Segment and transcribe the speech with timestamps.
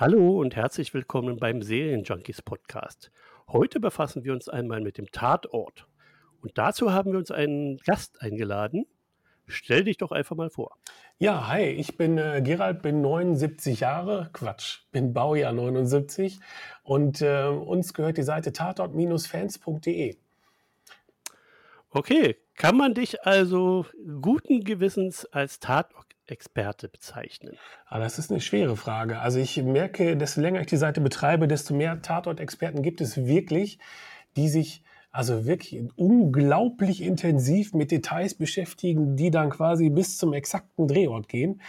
[0.00, 3.10] Hallo und herzlich willkommen beim Serienjunkies Podcast.
[3.48, 5.86] Heute befassen wir uns einmal mit dem Tatort.
[6.40, 8.86] Und dazu haben wir uns einen Gast eingeladen.
[9.46, 10.78] Stell dich doch einfach mal vor.
[11.18, 16.40] Ja, hi, ich bin äh, Gerald, bin 79 Jahre, Quatsch, bin Baujahr 79
[16.82, 20.16] und äh, uns gehört die Seite tatort-fans.de.
[21.92, 23.84] Okay, kann man dich also
[24.20, 27.56] guten Gewissens als Tatort-Experte bezeichnen?
[27.86, 29.18] Ah, das ist eine schwere Frage.
[29.18, 33.80] Also ich merke, desto länger ich die Seite betreibe, desto mehr Tatort-Experten gibt es wirklich,
[34.36, 40.86] die sich also wirklich unglaublich intensiv mit Details beschäftigen, die dann quasi bis zum exakten
[40.86, 41.60] Drehort gehen.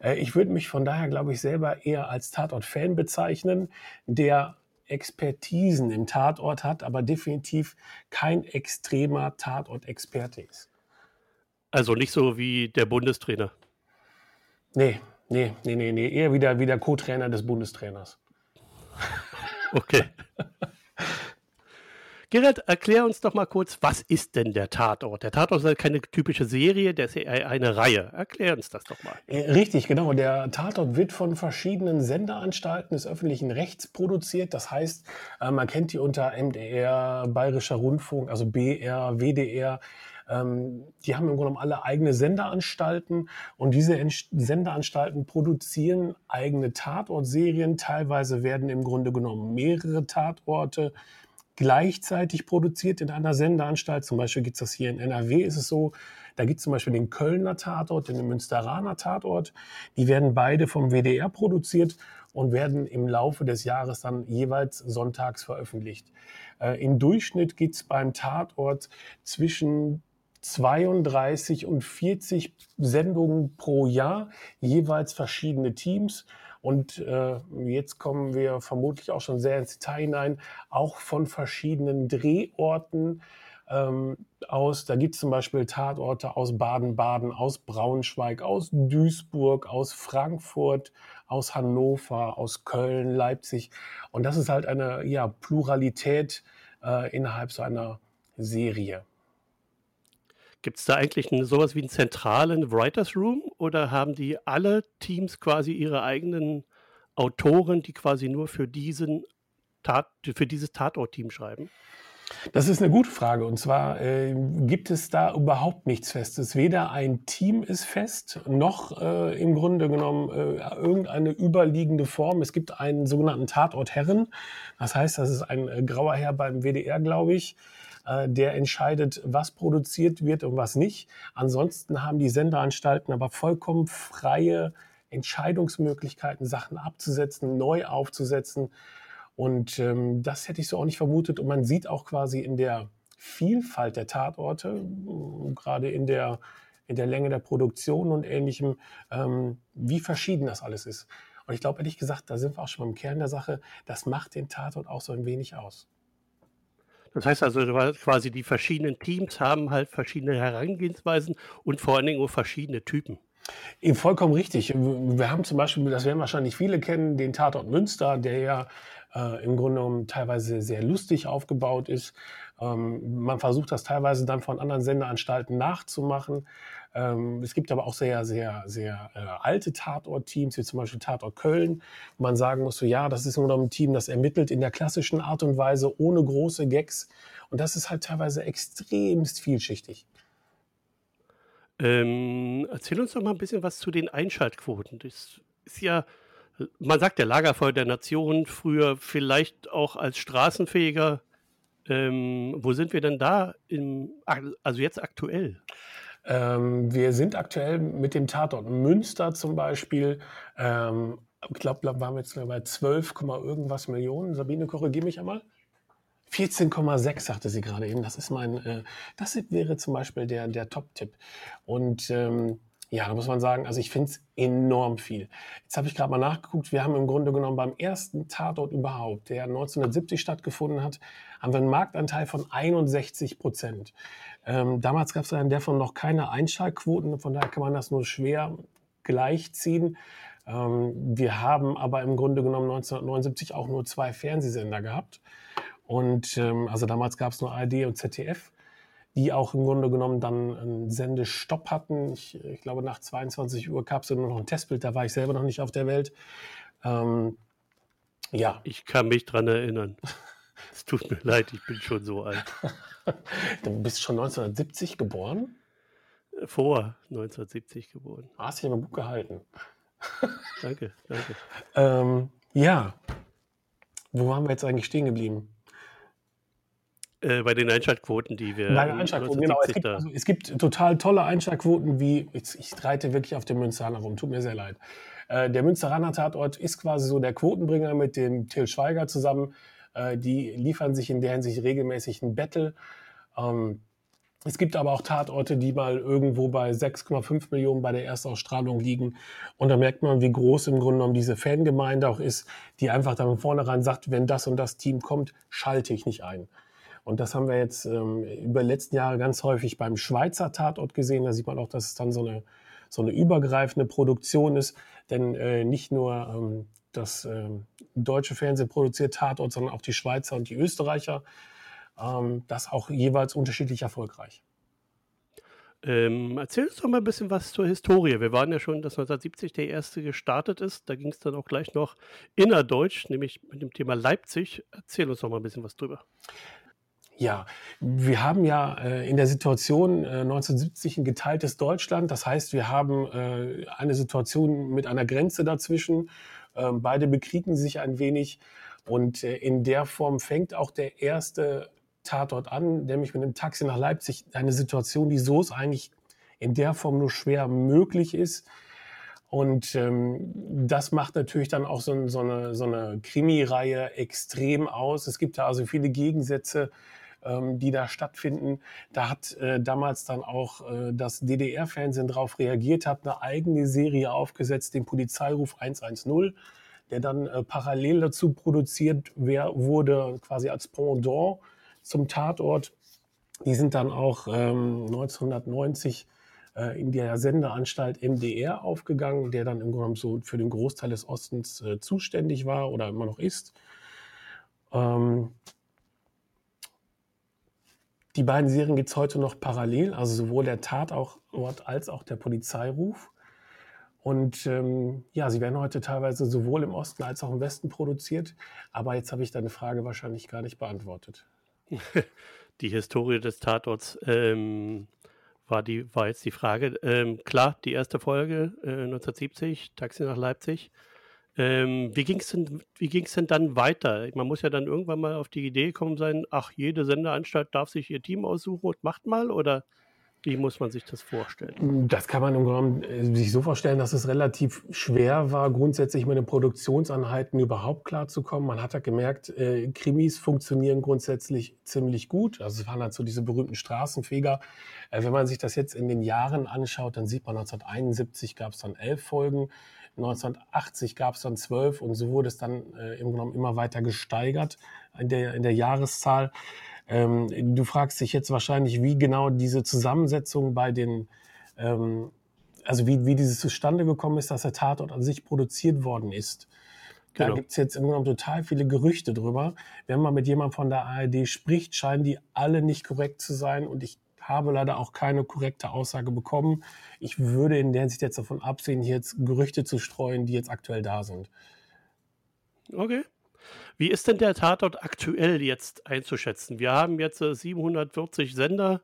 [0.00, 3.68] Äh, ich würde mich von daher, glaube ich, selber eher als Tatort-Fan bezeichnen,
[4.06, 4.56] der
[4.86, 7.76] Expertisen im Tatort hat, aber definitiv
[8.10, 10.70] kein extremer Tatort-Experte ist.
[11.70, 13.52] Also nicht so wie der Bundestrainer.
[14.74, 16.08] Nee, nee, nee, nee, nee.
[16.08, 18.18] Eher wieder wie der Co-Trainer des Bundestrainers.
[19.72, 20.04] Okay.
[22.38, 25.22] Gerald, erklär uns doch mal kurz, was ist denn der Tatort?
[25.22, 28.10] Der Tatort ist keine typische Serie, der ist ja eine Reihe.
[28.12, 29.14] Erklär uns das doch mal.
[29.26, 30.12] Äh, richtig, genau.
[30.12, 34.52] Der Tatort wird von verschiedenen Senderanstalten des öffentlichen Rechts produziert.
[34.52, 35.06] Das heißt,
[35.40, 39.80] äh, man kennt die unter MDR, Bayerischer Rundfunk, also BR, WDR.
[40.28, 43.98] Ähm, die haben im Grunde genommen alle eigene Senderanstalten und diese
[44.30, 47.78] Senderanstalten produzieren eigene Tatortserien.
[47.78, 50.92] Teilweise werden im Grunde genommen mehrere Tatorte
[51.56, 54.04] gleichzeitig produziert in einer Sendeanstalt.
[54.04, 55.92] Zum Beispiel gibt es das hier in NRW, ist es so,
[56.36, 59.54] da gibt es zum Beispiel den Kölner Tatort, den Münsteraner Tatort.
[59.96, 61.96] Die werden beide vom WDR produziert
[62.34, 66.12] und werden im Laufe des Jahres dann jeweils sonntags veröffentlicht.
[66.60, 68.90] Äh, Im Durchschnitt gibt es beim Tatort
[69.22, 70.02] zwischen
[70.42, 74.28] 32 und 40 Sendungen pro Jahr,
[74.60, 76.26] jeweils verschiedene Teams.
[76.66, 82.08] Und äh, jetzt kommen wir vermutlich auch schon sehr ins Detail hinein, auch von verschiedenen
[82.08, 83.22] Drehorten
[83.68, 84.16] ähm,
[84.48, 84.84] aus.
[84.84, 90.92] Da gibt es zum Beispiel Tatorte aus Baden-Baden, aus Braunschweig, aus Duisburg, aus Frankfurt,
[91.28, 93.70] aus Hannover, aus Köln, Leipzig.
[94.10, 96.42] Und das ist halt eine ja, Pluralität
[96.82, 98.00] äh, innerhalb so einer
[98.38, 99.04] Serie.
[100.66, 104.82] Gibt es da eigentlich ein, sowas wie einen zentralen Writers Room oder haben die alle
[104.98, 106.64] Teams quasi ihre eigenen
[107.14, 109.22] Autoren, die quasi nur für, diesen
[109.84, 111.70] Tat, für dieses Tatort-Team schreiben?
[112.50, 113.46] Das ist eine gute Frage.
[113.46, 116.56] Und zwar äh, gibt es da überhaupt nichts Festes.
[116.56, 122.42] Weder ein Team ist fest, noch äh, im Grunde genommen äh, irgendeine überliegende Form.
[122.42, 124.26] Es gibt einen sogenannten Tatort Herren.
[124.80, 127.54] Das heißt, das ist ein äh, grauer Herr beim WDR, glaube ich,
[128.06, 131.08] äh, der entscheidet, was produziert wird und was nicht.
[131.34, 134.72] Ansonsten haben die Senderanstalten aber vollkommen freie
[135.10, 138.70] Entscheidungsmöglichkeiten, Sachen abzusetzen, neu aufzusetzen.
[139.34, 141.40] Und ähm, das hätte ich so auch nicht vermutet.
[141.40, 144.84] Und man sieht auch quasi in der Vielfalt der Tatorte,
[145.54, 146.38] gerade in der,
[146.86, 148.78] in der Länge der Produktion und ähnlichem,
[149.10, 151.06] ähm, wie verschieden das alles ist.
[151.46, 154.06] Und ich glaube, ehrlich gesagt, da sind wir auch schon beim Kern der Sache, das
[154.06, 155.88] macht den Tatort auch so ein wenig aus.
[157.16, 161.34] Das heißt also, quasi die verschiedenen Teams haben halt verschiedene Herangehensweisen
[161.64, 163.18] und vor allen Dingen auch verschiedene Typen.
[163.94, 164.74] Vollkommen richtig.
[164.74, 168.66] Wir haben zum Beispiel, das werden wahrscheinlich viele kennen, den Tatort Münster, der ja
[169.14, 172.12] äh, im Grunde genommen teilweise sehr lustig aufgebaut ist.
[172.60, 176.46] Ähm, man versucht das teilweise dann von anderen Sendeanstalten nachzumachen.
[176.94, 181.36] Ähm, es gibt aber auch sehr, sehr, sehr äh, alte Tatort-Teams, wie zum Beispiel Tatort
[181.36, 181.82] Köln,
[182.16, 184.70] man sagen muss, so, ja, das ist nur noch ein Team, das ermittelt in der
[184.70, 187.08] klassischen Art und Weise, ohne große Gags.
[187.50, 190.06] Und das ist halt teilweise extremst vielschichtig.
[191.78, 194.98] Ähm, erzähl uns doch mal ein bisschen was zu den Einschaltquoten.
[194.98, 196.06] Das ist ja,
[196.78, 201.20] man sagt der Lagerfeuer der Nation früher vielleicht auch als straßenfähiger
[201.88, 204.10] Ähm, wo sind wir denn da, im,
[204.62, 205.60] also jetzt aktuell?
[206.24, 210.18] Ähm, wir sind aktuell mit dem Tatort Münster zum Beispiel,
[210.58, 211.18] ähm,
[211.48, 214.34] ich glaube, glaub, waren wir jetzt bei 12, irgendwas Millionen.
[214.34, 215.42] Sabine, korrigiere mich einmal.
[216.32, 218.02] 14,6 sagte sie gerade eben.
[218.02, 218.82] Das ist mein, äh,
[219.16, 221.16] das wäre zum Beispiel der, der Top-Tipp.
[221.64, 222.58] Und ähm,
[222.90, 225.28] ja, da muss man sagen, also ich finde es enorm viel.
[225.62, 226.72] Jetzt habe ich gerade mal nachgeguckt.
[226.72, 231.00] Wir haben im Grunde genommen beim ersten Tatort überhaupt, der 1970 stattgefunden hat,
[231.40, 233.92] haben wir einen Marktanteil von 61 Prozent.
[234.44, 237.90] Ähm, damals gab es in der von noch keine Einschaltquoten, von daher kann man das
[237.90, 238.56] nur schwer
[239.02, 239.96] gleichziehen.
[240.46, 245.20] Ähm, wir haben aber im Grunde genommen 1979 auch nur zwei Fernsehsender gehabt.
[245.86, 248.50] Und ähm, also damals gab es nur ARD und ZDF
[249.16, 252.12] die auch im Grunde genommen dann einen Sendestopp hatten.
[252.12, 255.12] Ich, ich glaube, nach 22 Uhr gab es nur noch ein Testbild, da war ich
[255.14, 256.12] selber noch nicht auf der Welt.
[256.84, 257.38] Ähm,
[258.30, 258.60] ja.
[258.64, 259.96] Ich kann mich dran erinnern.
[260.72, 262.44] Es tut mir leid, ich bin schon so alt.
[263.62, 265.56] du bist schon 1970 geboren?
[266.44, 268.28] Vor 1970 geboren.
[268.36, 269.40] Hast dich aber gut gehalten.
[270.62, 271.34] danke, danke.
[271.74, 272.94] Ähm, ja.
[274.12, 275.48] Wo waren wir jetzt eigentlich stehen geblieben?
[277.20, 278.74] Äh, bei den Einschaltquoten, die wir.
[278.74, 279.58] Bei den Einschaltquoten, genau.
[279.66, 282.28] Es gibt, also, es gibt, total tolle Einschaltquoten, wie.
[282.32, 284.76] Ich, ich reite wirklich auf dem Münsteraner rum, tut mir sehr leid.
[285.28, 289.54] Äh, der Münsteraner Tatort ist quasi so der Quotenbringer mit dem Till Schweiger zusammen.
[289.96, 292.74] Äh, die liefern sich in der Hinsicht regelmäßig ein Battle.
[293.36, 293.80] Ähm,
[294.44, 299.16] es gibt aber auch Tatorte, die mal irgendwo bei 6,5 Millionen bei der Erstausstrahlung liegen.
[299.56, 302.46] Und da merkt man, wie groß im Grunde genommen diese Fangemeinde auch ist,
[302.78, 306.22] die einfach dann von vornherein sagt, wenn das und das Team kommt, schalte ich nicht
[306.22, 306.46] ein.
[307.02, 310.94] Und das haben wir jetzt ähm, über die letzten Jahre ganz häufig beim Schweizer Tatort
[310.94, 311.24] gesehen.
[311.24, 312.44] Da sieht man auch, dass es dann so eine,
[312.88, 314.76] so eine übergreifende Produktion ist.
[315.10, 317.48] Denn äh, nicht nur ähm, das äh,
[318.04, 321.22] deutsche Fernsehen produziert Tatort, sondern auch die Schweizer und die Österreicher.
[321.98, 324.42] Ähm, das auch jeweils unterschiedlich erfolgreich.
[325.82, 328.18] Ähm, erzähl uns doch mal ein bisschen was zur Historie.
[328.20, 330.88] Wir waren ja schon, dass 1970 der erste gestartet ist.
[330.88, 331.96] Da ging es dann auch gleich noch
[332.34, 334.64] innerdeutsch, nämlich mit dem Thema Leipzig.
[334.72, 336.04] Erzähl uns doch mal ein bisschen was drüber.
[337.18, 337.46] Ja,
[337.80, 342.10] wir haben ja äh, in der Situation äh, 1970 ein geteiltes Deutschland.
[342.10, 346.10] Das heißt, wir haben äh, eine Situation mit einer Grenze dazwischen.
[346.56, 348.40] Ähm, beide bekriegen sich ein wenig.
[348.86, 351.70] Und äh, in der Form fängt auch der erste
[352.02, 354.24] Tatort an, nämlich mit dem Taxi nach Leipzig.
[354.32, 355.90] Eine Situation, die so ist eigentlich
[356.38, 358.46] in der Form nur schwer möglich ist.
[359.28, 365.08] Und ähm, das macht natürlich dann auch so, so eine, so eine Krimi-Reihe extrem aus.
[365.08, 366.70] Es gibt da also viele Gegensätze
[367.26, 368.60] ähm, die da stattfinden.
[368.92, 374.12] Da hat äh, damals dann auch äh, das DDR-Fernsehen darauf reagiert, hat eine eigene Serie
[374.12, 376.34] aufgesetzt, den Polizeiruf 110
[376.90, 381.38] der dann äh, parallel dazu produziert wer, wurde, quasi als Pendant
[381.82, 382.72] zum Tatort.
[383.44, 386.06] Die sind dann auch ähm, 1990
[386.56, 391.08] äh, in der Sendeanstalt MDR aufgegangen, der dann im Grunde so für den Großteil des
[391.08, 393.52] Ostens äh, zuständig war oder immer noch ist.
[394.72, 395.32] Ähm,
[398.16, 401.20] die beiden Serien gibt es heute noch parallel, also sowohl der Tatort
[401.66, 403.10] als auch der Polizeiruf.
[404.02, 408.34] Und ähm, ja, sie werden heute teilweise sowohl im Osten als auch im Westen produziert.
[408.72, 411.26] Aber jetzt habe ich deine Frage wahrscheinlich gar nicht beantwortet.
[412.60, 414.86] Die Historie des Tatorts ähm,
[415.46, 416.74] war, die, war jetzt die Frage.
[416.82, 420.70] Ähm, klar, die erste Folge äh, 1970, Taxi nach Leipzig.
[421.38, 424.08] Ähm, wie ging es denn, denn dann weiter?
[424.14, 427.68] Man muss ja dann irgendwann mal auf die Idee kommen sein, ach, jede Sendeanstalt darf
[427.68, 429.64] sich ihr Team aussuchen und macht mal oder
[430.26, 431.86] wie muss man sich das vorstellen?
[431.86, 436.04] Das kann man im Grunde äh, sich so vorstellen, dass es relativ schwer war, grundsätzlich
[436.04, 438.46] mit den Produktionsanheiten überhaupt klarzukommen.
[438.46, 442.40] Man hat ja gemerkt, äh, Krimis funktionieren grundsätzlich ziemlich gut.
[442.40, 444.40] Also es waren halt so diese berühmten Straßenfeger.
[444.90, 448.52] Äh, wenn man sich das jetzt in den Jahren anschaut, dann sieht man 1971 gab
[448.52, 449.48] es dann elf Folgen.
[449.96, 453.80] 1980 gab es dann zwölf und so wurde es dann äh, im Grunde immer weiter
[453.80, 454.58] gesteigert
[454.98, 456.32] in der, in der Jahreszahl.
[456.88, 461.08] Ähm, du fragst dich jetzt wahrscheinlich, wie genau diese Zusammensetzung bei den,
[461.58, 462.10] ähm,
[462.64, 466.48] also wie, wie dieses zustande gekommen ist, dass der Tatort an sich produziert worden ist.
[467.14, 467.36] Da genau.
[467.36, 469.54] gibt es jetzt im Grunde total viele Gerüchte drüber.
[469.86, 473.66] Wenn man mit jemandem von der ARD spricht, scheinen die alle nicht korrekt zu sein
[473.66, 476.64] und ich habe leider auch keine korrekte Aussage bekommen.
[477.00, 480.50] Ich würde in der Hinsicht jetzt davon absehen, hier jetzt Gerüchte zu streuen, die jetzt
[480.50, 481.30] aktuell da sind.
[482.72, 483.02] Okay.
[483.78, 486.58] Wie ist denn der Tatort aktuell jetzt einzuschätzen?
[486.58, 488.80] Wir haben jetzt 740 äh, Sender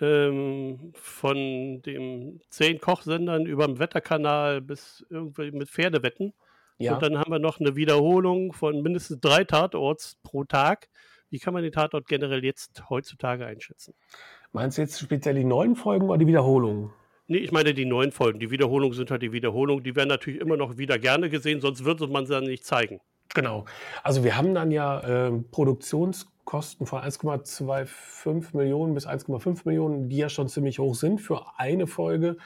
[0.00, 6.32] ähm, von den zehn Kochsendern über dem Wetterkanal bis irgendwie mit Pferdewetten.
[6.78, 6.94] Ja.
[6.94, 10.88] Und dann haben wir noch eine Wiederholung von mindestens drei Tatorts pro Tag.
[11.30, 13.94] Wie kann man den Tatort generell jetzt heutzutage einschätzen?
[14.52, 16.90] Meinst du jetzt speziell die neuen Folgen oder die Wiederholungen?
[17.26, 18.38] Nee, ich meine die neuen Folgen.
[18.38, 19.84] Die Wiederholungen sind halt die Wiederholungen.
[19.84, 23.00] Die werden natürlich immer noch wieder gerne gesehen, sonst würde man sie dann nicht zeigen.
[23.34, 23.66] Genau.
[24.02, 30.28] Also wir haben dann ja äh, Produktionskosten von 1,25 Millionen bis 1,5 Millionen, die ja
[30.28, 32.36] schon ziemlich hoch sind für eine Folge.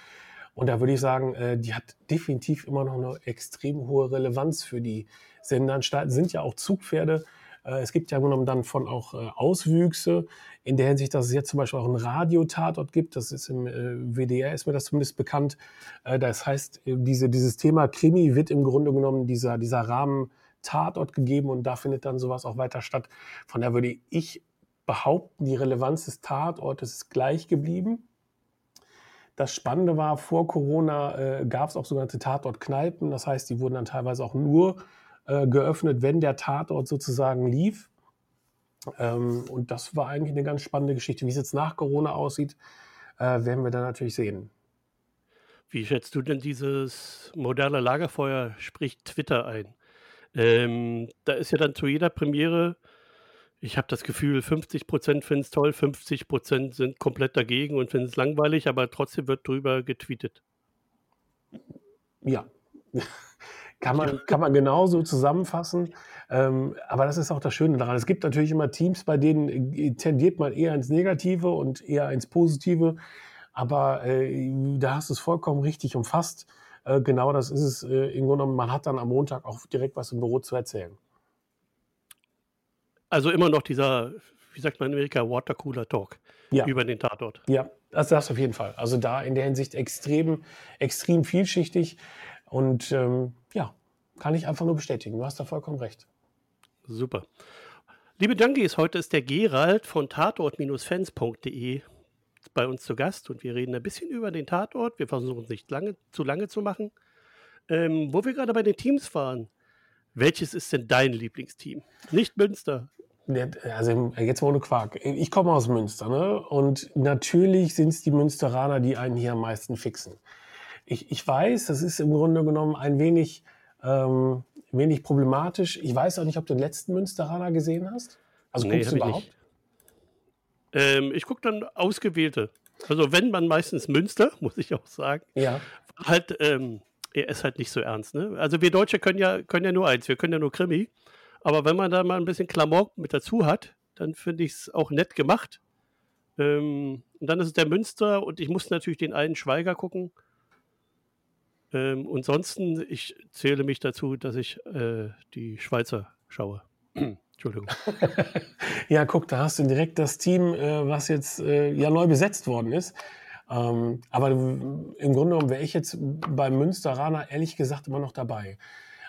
[0.54, 4.64] Und da würde ich sagen, äh, die hat definitiv immer noch eine extrem hohe Relevanz
[4.64, 5.06] für die
[5.40, 6.10] Sendeanstalten.
[6.10, 7.24] Sind ja auch Zugpferde.
[7.64, 10.26] Äh, es gibt ja genommen dann von auch äh, Auswüchse
[10.64, 13.16] in der Hinsicht, dass es jetzt zum Beispiel auch einen Radiotatort gibt.
[13.16, 15.56] Das ist im äh, WDR, ist mir das zumindest bekannt.
[16.04, 20.30] Äh, das heißt, diese, dieses Thema Krimi wird im Grunde genommen dieser, dieser Rahmen
[20.62, 23.08] Tatort gegeben und da findet dann sowas auch weiter statt.
[23.46, 24.42] Von daher würde ich
[24.86, 28.08] behaupten, die Relevanz des Tatortes ist gleich geblieben.
[29.36, 33.10] Das Spannende war, vor Corona äh, gab es auch sogenannte Tatortkneipen.
[33.10, 34.84] Das heißt, die wurden dann teilweise auch nur
[35.26, 37.88] äh, geöffnet, wenn der Tatort sozusagen lief.
[38.98, 41.24] Ähm, und das war eigentlich eine ganz spannende Geschichte.
[41.24, 42.56] Wie es jetzt nach Corona aussieht,
[43.18, 44.50] äh, werden wir dann natürlich sehen.
[45.70, 49.66] Wie schätzt du denn dieses moderne Lagerfeuer, sprich Twitter, ein?
[50.34, 52.76] Ähm, da ist ja dann zu jeder Premiere,
[53.60, 57.90] ich habe das Gefühl, 50 Prozent finden es toll, 50 Prozent sind komplett dagegen und
[57.90, 60.42] finden es langweilig, aber trotzdem wird drüber getweetet.
[62.22, 62.44] Ja.
[63.80, 65.92] Kann man, kann man genauso zusammenfassen.
[66.30, 67.96] Ähm, aber das ist auch das Schöne daran.
[67.96, 72.08] Es gibt natürlich immer Teams, bei denen äh, tendiert man eher ins Negative und eher
[72.12, 72.94] ins Positive.
[73.52, 76.46] Aber äh, da hast du es vollkommen richtig umfasst.
[76.84, 78.56] Äh, genau das ist es äh, im Grunde genommen.
[78.56, 80.96] Man hat dann am Montag auch direkt was im Büro zu erzählen.
[83.08, 84.12] Also immer noch dieser,
[84.54, 86.18] wie sagt man in Amerika, Watercooler Talk
[86.50, 86.66] ja.
[86.66, 87.42] über den Tatort.
[87.48, 88.74] Ja, das, das auf jeden Fall.
[88.76, 90.44] Also da in der Hinsicht extrem,
[90.78, 91.98] extrem vielschichtig.
[92.46, 93.74] Und ähm, ja,
[94.18, 95.18] kann ich einfach nur bestätigen.
[95.18, 96.06] Du hast da vollkommen recht.
[96.84, 97.24] Super.
[98.18, 101.82] Liebe Junkies, heute ist der Gerald von tatort-fans.de
[102.50, 104.98] bei uns zu Gast und wir reden ein bisschen über den Tatort.
[104.98, 106.90] Wir versuchen es nicht lange, zu lange zu machen.
[107.68, 109.48] Ähm, wo wir gerade bei den Teams waren,
[110.14, 111.82] welches ist denn dein Lieblingsteam?
[112.10, 112.88] Nicht Münster.
[113.76, 114.98] Also jetzt ohne Quark.
[115.04, 116.40] Ich komme aus Münster, ne?
[116.40, 120.18] Und natürlich sind es die Münsteraner, die einen hier am meisten fixen
[120.84, 123.44] ich, ich weiß, das ist im Grunde genommen ein wenig,
[123.82, 125.78] ähm, wenig problematisch.
[125.82, 128.18] Ich weiß auch nicht, ob du den letzten Münsteraner gesehen hast.
[128.50, 129.30] Also nee, guckst du überhaupt?
[130.72, 132.50] Ähm, ich gucke dann ausgewählte.
[132.88, 135.24] Also wenn man meistens Münster, muss ich auch sagen.
[135.34, 135.60] Ja.
[135.96, 138.14] Halt, ähm, er ist halt nicht so ernst.
[138.14, 138.36] Ne?
[138.38, 140.88] Also wir Deutsche können ja, können ja nur eins, wir können ja nur Krimi.
[141.42, 144.70] Aber wenn man da mal ein bisschen Klamauk mit dazu hat, dann finde ich es
[144.72, 145.60] auch nett gemacht.
[146.38, 150.12] Ähm, und dann ist es der Münster und ich muss natürlich den einen Schweiger gucken.
[151.72, 156.62] Ähm, und ansonsten, ich zähle mich dazu, dass ich äh, die Schweizer schaue.
[157.32, 157.66] Entschuldigung.
[158.88, 162.46] ja, guck, da hast du direkt das Team, äh, was jetzt äh, ja neu besetzt
[162.46, 162.94] worden ist.
[163.50, 168.58] Ähm, aber im Grunde genommen wäre ich jetzt beim Münsteraner ehrlich gesagt immer noch dabei.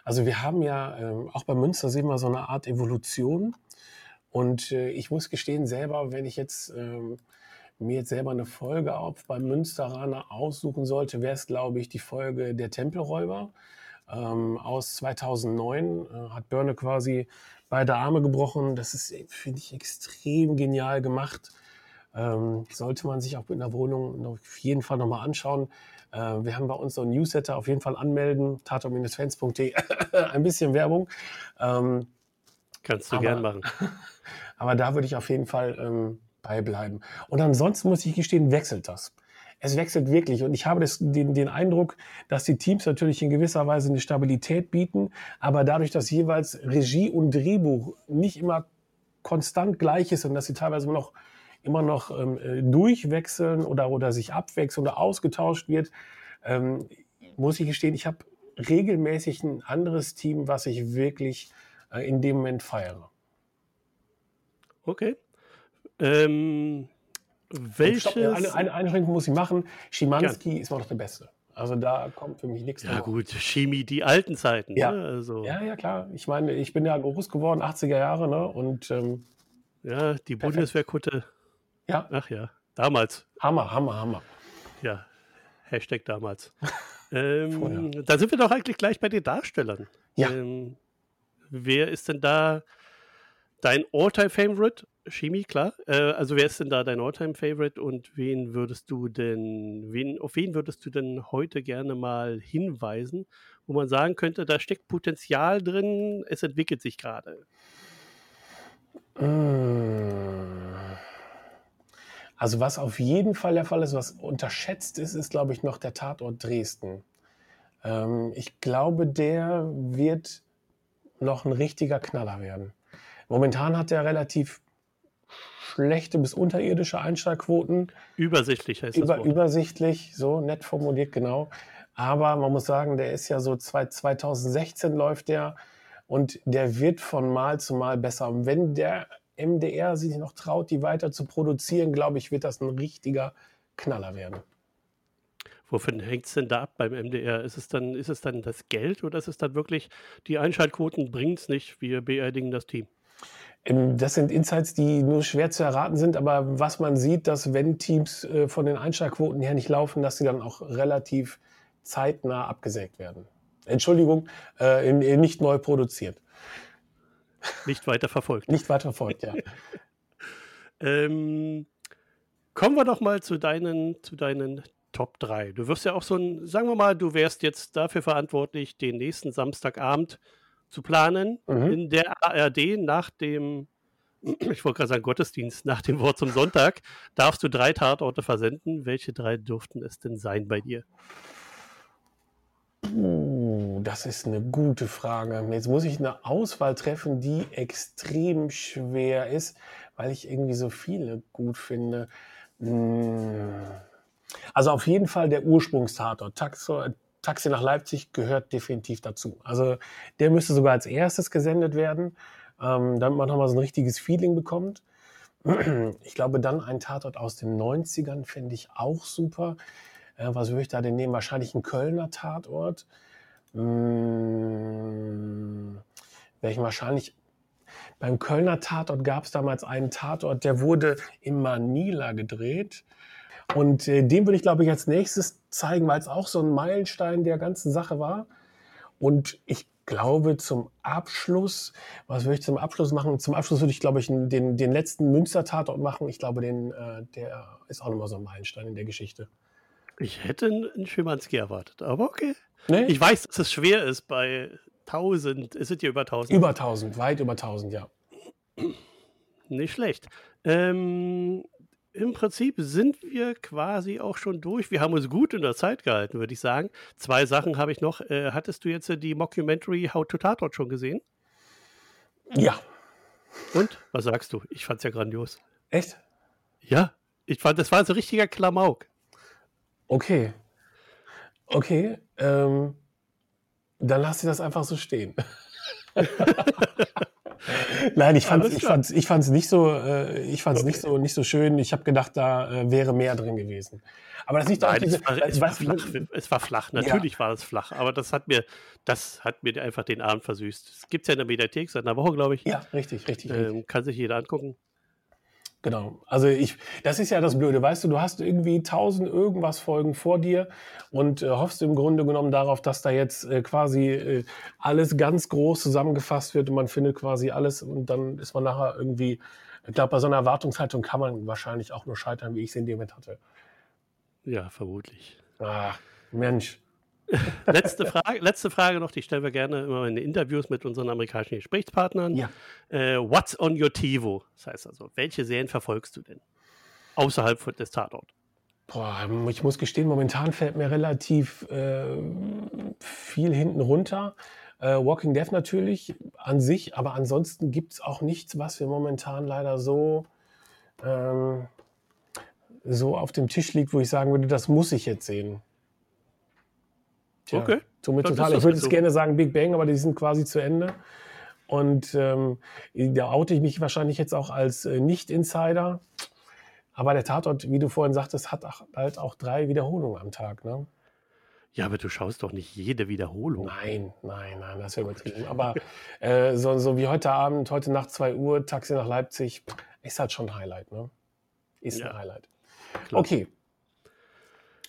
[0.03, 3.55] Also wir haben ja, äh, auch bei Münster sehen wir so eine Art Evolution.
[4.31, 7.19] Und äh, ich muss gestehen, selber, wenn ich jetzt ähm,
[7.79, 11.99] mir jetzt selber eine Folge auf beim Münsteraner aussuchen sollte, wäre es, glaube ich, die
[11.99, 13.53] Folge Der Tempelräuber
[14.11, 16.05] ähm, aus 2009.
[16.05, 17.27] Äh, hat Börne quasi
[17.73, 18.75] beide Arme gebrochen.
[18.75, 21.49] Das ist, finde ich, extrem genial gemacht.
[22.13, 25.69] Ähm, sollte man sich auch in der Wohnung auf jeden Fall nochmal anschauen.
[26.11, 29.73] Äh, wir haben bei uns so einen Newsletter, auf jeden Fall anmelden, tato-fans.de,
[30.33, 31.09] ein bisschen Werbung.
[31.59, 32.05] Ähm,
[32.83, 33.61] Kannst du aber, gern machen.
[34.57, 37.01] aber da würde ich auf jeden Fall ähm, beibleiben.
[37.27, 39.15] Und ansonsten muss ich gestehen, wechselt das.
[39.65, 40.43] Es wechselt wirklich.
[40.43, 41.95] Und ich habe das, den, den Eindruck,
[42.27, 47.09] dass die Teams natürlich in gewisser Weise eine Stabilität bieten, aber dadurch, dass jeweils Regie
[47.09, 48.65] und Drehbuch nicht immer
[49.21, 51.13] konstant gleich ist und dass sie teilweise immer noch,
[51.63, 55.91] immer noch ähm, äh, durchwechseln oder, oder sich abwechseln oder ausgetauscht wird,
[56.43, 56.89] ähm,
[57.37, 58.17] muss ich gestehen, ich habe
[58.57, 61.53] regelmäßig ein anderes Team, was ich wirklich
[61.89, 63.09] äh, in dem Moment feiere.
[64.85, 65.15] Okay.
[65.99, 66.89] Ähm,
[67.53, 68.01] welches?
[68.01, 69.67] Stopp, eine, eine Einschränkung muss ich machen.
[69.91, 70.61] Schimanski Gern.
[70.61, 71.29] ist immer noch der Beste.
[71.55, 73.03] Also da kommt für mich nichts Ja drauf.
[73.05, 74.75] gut, Chemie, die alten Zeiten.
[74.75, 74.91] Ja.
[74.91, 75.05] Ne?
[75.05, 75.43] Also.
[75.43, 76.09] ja, ja, klar.
[76.13, 78.47] Ich meine, ich bin ja groß geworden, 80er Jahre, ne?
[78.47, 79.25] Und ähm,
[79.83, 81.23] ja, die Bundeswehrkutte.
[81.87, 82.07] Ja.
[82.11, 83.27] Ach ja, damals.
[83.39, 84.21] Hammer, Hammer, Hammer.
[84.81, 85.05] Ja,
[85.65, 86.53] Hashtag damals.
[87.11, 89.87] ähm, da sind wir doch eigentlich gleich bei den Darstellern.
[90.15, 90.31] Ja.
[90.31, 90.77] Ähm,
[91.49, 92.63] wer ist denn da
[93.63, 95.73] dein All-Time-Favorite Chemie, klar.
[95.87, 100.35] Äh, also wer ist denn da dein Alltime-Favorite und wen würdest du denn, wen, auf
[100.35, 103.25] wen würdest du denn heute gerne mal hinweisen,
[103.67, 107.45] wo man sagen könnte, da steckt Potenzial drin, es entwickelt sich gerade?
[109.19, 110.43] Mm.
[112.35, 115.77] Also was auf jeden Fall der Fall ist, was unterschätzt ist, ist, glaube ich, noch
[115.77, 117.03] der Tatort Dresden.
[117.83, 120.43] Ähm, ich glaube, der wird
[121.19, 122.73] noch ein richtiger Knaller werden.
[123.33, 124.61] Momentan hat er relativ
[125.27, 127.91] schlechte bis unterirdische Einschlagquoten.
[128.15, 129.25] Übersichtlich heißt Über, das Wort.
[129.25, 131.49] Übersichtlich, so nett formuliert, genau.
[131.95, 135.55] Aber man muss sagen, der ist ja so 2016 läuft der
[136.05, 138.29] und der wird von Mal zu Mal besser.
[138.29, 142.61] Und wenn der MDR sich noch traut, die weiter zu produzieren, glaube ich, wird das
[142.61, 143.33] ein richtiger
[143.77, 144.41] Knaller werden.
[145.71, 147.43] Wovon hängt es denn da ab beim MDR?
[147.43, 149.89] Ist es, dann, ist es dann das Geld oder ist es dann wirklich,
[150.27, 152.85] die Einschaltquoten bringt es nicht, wir beerdigen das Team?
[153.65, 157.53] Ähm, Das sind Insights, die nur schwer zu erraten sind, aber was man sieht, dass
[157.53, 161.39] wenn Teams äh, von den Einschlagquoten her nicht laufen, dass sie dann auch relativ
[161.83, 163.25] zeitnah abgesägt werden.
[163.65, 164.27] Entschuldigung,
[164.59, 166.19] äh, nicht neu produziert.
[167.65, 168.49] Nicht weiter verfolgt.
[168.49, 169.33] Nicht weiter folgt, ja.
[170.79, 171.65] Ähm,
[172.53, 175.53] kommen wir doch mal zu deinen, zu deinen Top 3.
[175.53, 178.97] Du wirst ja auch so ein, sagen wir mal, du wärst jetzt dafür verantwortlich, den
[178.97, 180.19] nächsten Samstagabend
[180.73, 181.71] zu planen Mhm.
[181.71, 183.67] in der ARD nach dem,
[184.21, 186.81] ich wollte gerade sagen Gottesdienst, nach dem Wort zum Sonntag,
[187.15, 188.85] darfst du drei Tatorte versenden.
[188.85, 190.83] Welche drei dürften es denn sein bei dir?
[192.85, 195.45] Uh, das ist eine gute Frage.
[195.51, 199.57] Jetzt muss ich eine Auswahl treffen, die extrem schwer ist,
[199.95, 202.09] weil ich irgendwie so viele gut finde.
[202.59, 203.53] Hm.
[204.53, 206.35] Also auf jeden Fall der Ursprungstatort.
[206.35, 206.83] Taxo,
[207.23, 209.39] Taxi nach Leipzig gehört definitiv dazu.
[209.43, 209.77] Also
[210.19, 212.15] der müsste sogar als erstes gesendet werden,
[212.61, 214.83] ähm, damit man nochmal so ein richtiges Feeling bekommt.
[216.03, 219.57] Ich glaube, dann ein Tatort aus den 90ern fände ich auch super.
[220.15, 221.11] Äh, was würde ich da denn nehmen?
[221.13, 222.85] Wahrscheinlich ein Kölner Tatort.
[223.53, 224.83] Hm,
[226.41, 227.15] ich wahrscheinlich.
[227.99, 232.83] Beim Kölner Tatort gab es damals einen Tatort, der wurde in Manila gedreht.
[233.55, 236.49] Und äh, den würde ich, glaube ich, als nächstes zeigen, weil es auch so ein
[236.49, 238.27] Meilenstein der ganzen Sache war.
[238.99, 241.73] Und ich glaube, zum Abschluss,
[242.07, 243.19] was würde ich zum Abschluss machen?
[243.19, 246.07] Zum Abschluss würde ich, glaube ich, den, den letzten Münster-Tatort machen.
[246.07, 249.27] Ich glaube, den, äh, der ist auch nochmal so ein Meilenstein in der Geschichte.
[249.99, 252.33] Ich hätte einen- Schimanski erwartet, aber okay.
[252.69, 252.85] Ne?
[252.85, 254.49] Ich weiß, dass es schwer ist bei
[254.85, 256.35] 1000, es sind ja über 1000.
[256.35, 257.87] Über 1000, weit über 1000, ja.
[259.49, 260.07] Nicht schlecht.
[260.45, 261.43] Ähm,
[261.93, 264.71] Im Prinzip sind wir quasi auch schon durch.
[264.71, 266.71] Wir haben uns gut in der Zeit gehalten, würde ich sagen.
[266.97, 268.01] Zwei Sachen habe ich noch.
[268.01, 271.01] Äh, hattest du jetzt äh, die Mockumentary How to Tatort schon gesehen?
[272.35, 272.59] Ja.
[273.53, 273.77] Und?
[273.91, 274.41] Was sagst du?
[274.49, 275.39] Ich fand es ja grandios.
[275.69, 275.97] Echt?
[276.61, 276.93] Ja,
[277.27, 278.87] ich fand, das war so richtiger Klamauk.
[279.87, 280.33] Okay.
[281.45, 281.99] Okay.
[282.17, 282.75] Ähm,
[283.77, 285.15] dann lass sie das einfach so stehen.
[287.95, 290.97] Nein, ich fand Alles ich fand's, ich fand's nicht so, äh, ich fand's nicht so,
[290.97, 291.57] nicht so schön.
[291.59, 293.81] Ich habe gedacht, da äh, wäre mehr drin gewesen.
[294.25, 296.71] Aber das liegt auch Nein, diese, es, war, es, war flach, es war flach.
[296.71, 298.45] Natürlich war es flach, aber das hat mir,
[298.85, 300.69] das hat mir einfach den Abend versüßt.
[300.69, 302.43] Es gibt es ja in der Mediathek seit einer Woche, glaube ich.
[302.45, 303.51] Ja, richtig, richtig, richtig.
[303.55, 304.55] Ähm, kann sich jeder angucken.
[305.63, 306.01] Genau.
[306.07, 309.95] Also ich, das ist ja das Blöde, weißt du, du hast irgendwie tausend irgendwas Folgen
[309.95, 310.49] vor dir
[310.91, 314.23] und äh, hoffst im Grunde genommen darauf, dass da jetzt äh, quasi äh,
[314.59, 318.75] alles ganz groß zusammengefasst wird und man findet quasi alles und dann ist man nachher
[318.77, 319.19] irgendwie,
[319.65, 322.57] ich glaube, bei so einer Erwartungshaltung kann man wahrscheinlich auch nur scheitern, wie ich es
[322.57, 323.17] in dem Moment hatte.
[324.25, 325.17] Ja, vermutlich.
[325.39, 325.75] Ah,
[326.11, 326.59] Mensch.
[327.47, 331.35] Letzte Frage, letzte Frage noch, die stellen wir gerne immer in Interviews mit unseren amerikanischen
[331.35, 332.15] Gesprächspartnern.
[332.15, 332.29] Ja.
[332.69, 334.23] Äh, what's on your TiVo?
[334.35, 336.19] Das heißt also, welche Serien verfolgst du denn?
[336.95, 338.09] Außerhalb des Tatort.
[338.67, 341.85] Boah, ich muss gestehen, momentan fällt mir relativ äh,
[342.79, 344.15] viel hinten runter.
[344.59, 349.27] Äh, Walking Dead natürlich an sich, aber ansonsten gibt es auch nichts, was wir momentan
[349.27, 350.05] leider so,
[350.83, 351.47] ähm,
[352.63, 355.41] so auf dem Tisch liegt, wo ich sagen würde, das muss ich jetzt sehen.
[357.25, 358.33] Tja, Okay, ist total.
[358.33, 358.69] Ich würde jetzt so.
[358.69, 360.73] gerne sagen Big Bang, aber die sind quasi zu Ende.
[361.47, 362.37] Und ähm,
[362.73, 365.79] da oute ich mich wahrscheinlich jetzt auch als äh, Nicht-Insider.
[366.73, 368.43] Aber der Tatort, wie du vorhin sagtest, hat
[368.75, 370.43] halt auch drei Wiederholungen am Tag.
[370.43, 370.65] Ne?
[371.53, 373.45] Ja, aber du schaust doch nicht jede Wiederholung.
[373.45, 375.25] Nein, nein, nein, das ist ja übertrieben.
[375.27, 375.53] Aber
[375.99, 379.43] äh, so, so wie heute Abend, heute Nacht 2 Uhr, Taxi nach Leipzig,
[379.83, 380.71] ist halt schon ein Highlight.
[380.71, 380.89] Ne?
[381.61, 382.27] Ist Ja, ein Highlight.
[382.87, 383.01] klar.
[383.01, 383.27] Okay.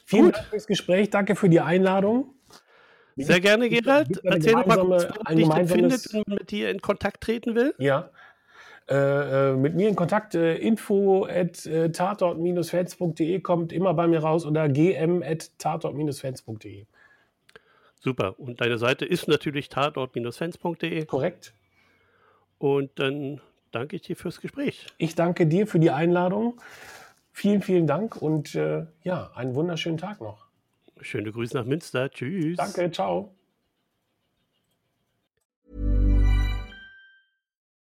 [0.04, 0.36] Vielen Gut.
[0.36, 1.08] Dank fürs Gespräch.
[1.08, 2.33] Danke für die Einladung.
[3.16, 4.20] Sehr gerne, Gerald.
[4.24, 7.74] Erzähl doch mal kurz, man dich findet, man mit dir in Kontakt treten will.
[7.78, 8.10] Ja.
[8.86, 14.18] Äh, äh, mit mir in Kontakt, äh, info at äh, tatort-fans.de kommt immer bei mir
[14.18, 16.84] raus oder gm at tatort-fans.de.
[17.98, 18.38] Super.
[18.38, 21.06] Und deine Seite ist natürlich tatort-fans.de.
[21.06, 21.54] Korrekt?
[22.58, 24.86] Und dann danke ich dir fürs Gespräch.
[24.98, 26.60] Ich danke dir für die Einladung.
[27.32, 30.46] Vielen, vielen Dank und äh, ja, einen wunderschönen Tag noch.
[31.04, 32.10] Schöne Grüße nach Münster.
[32.10, 32.56] Tschüss.
[32.56, 33.34] Danke, ciao.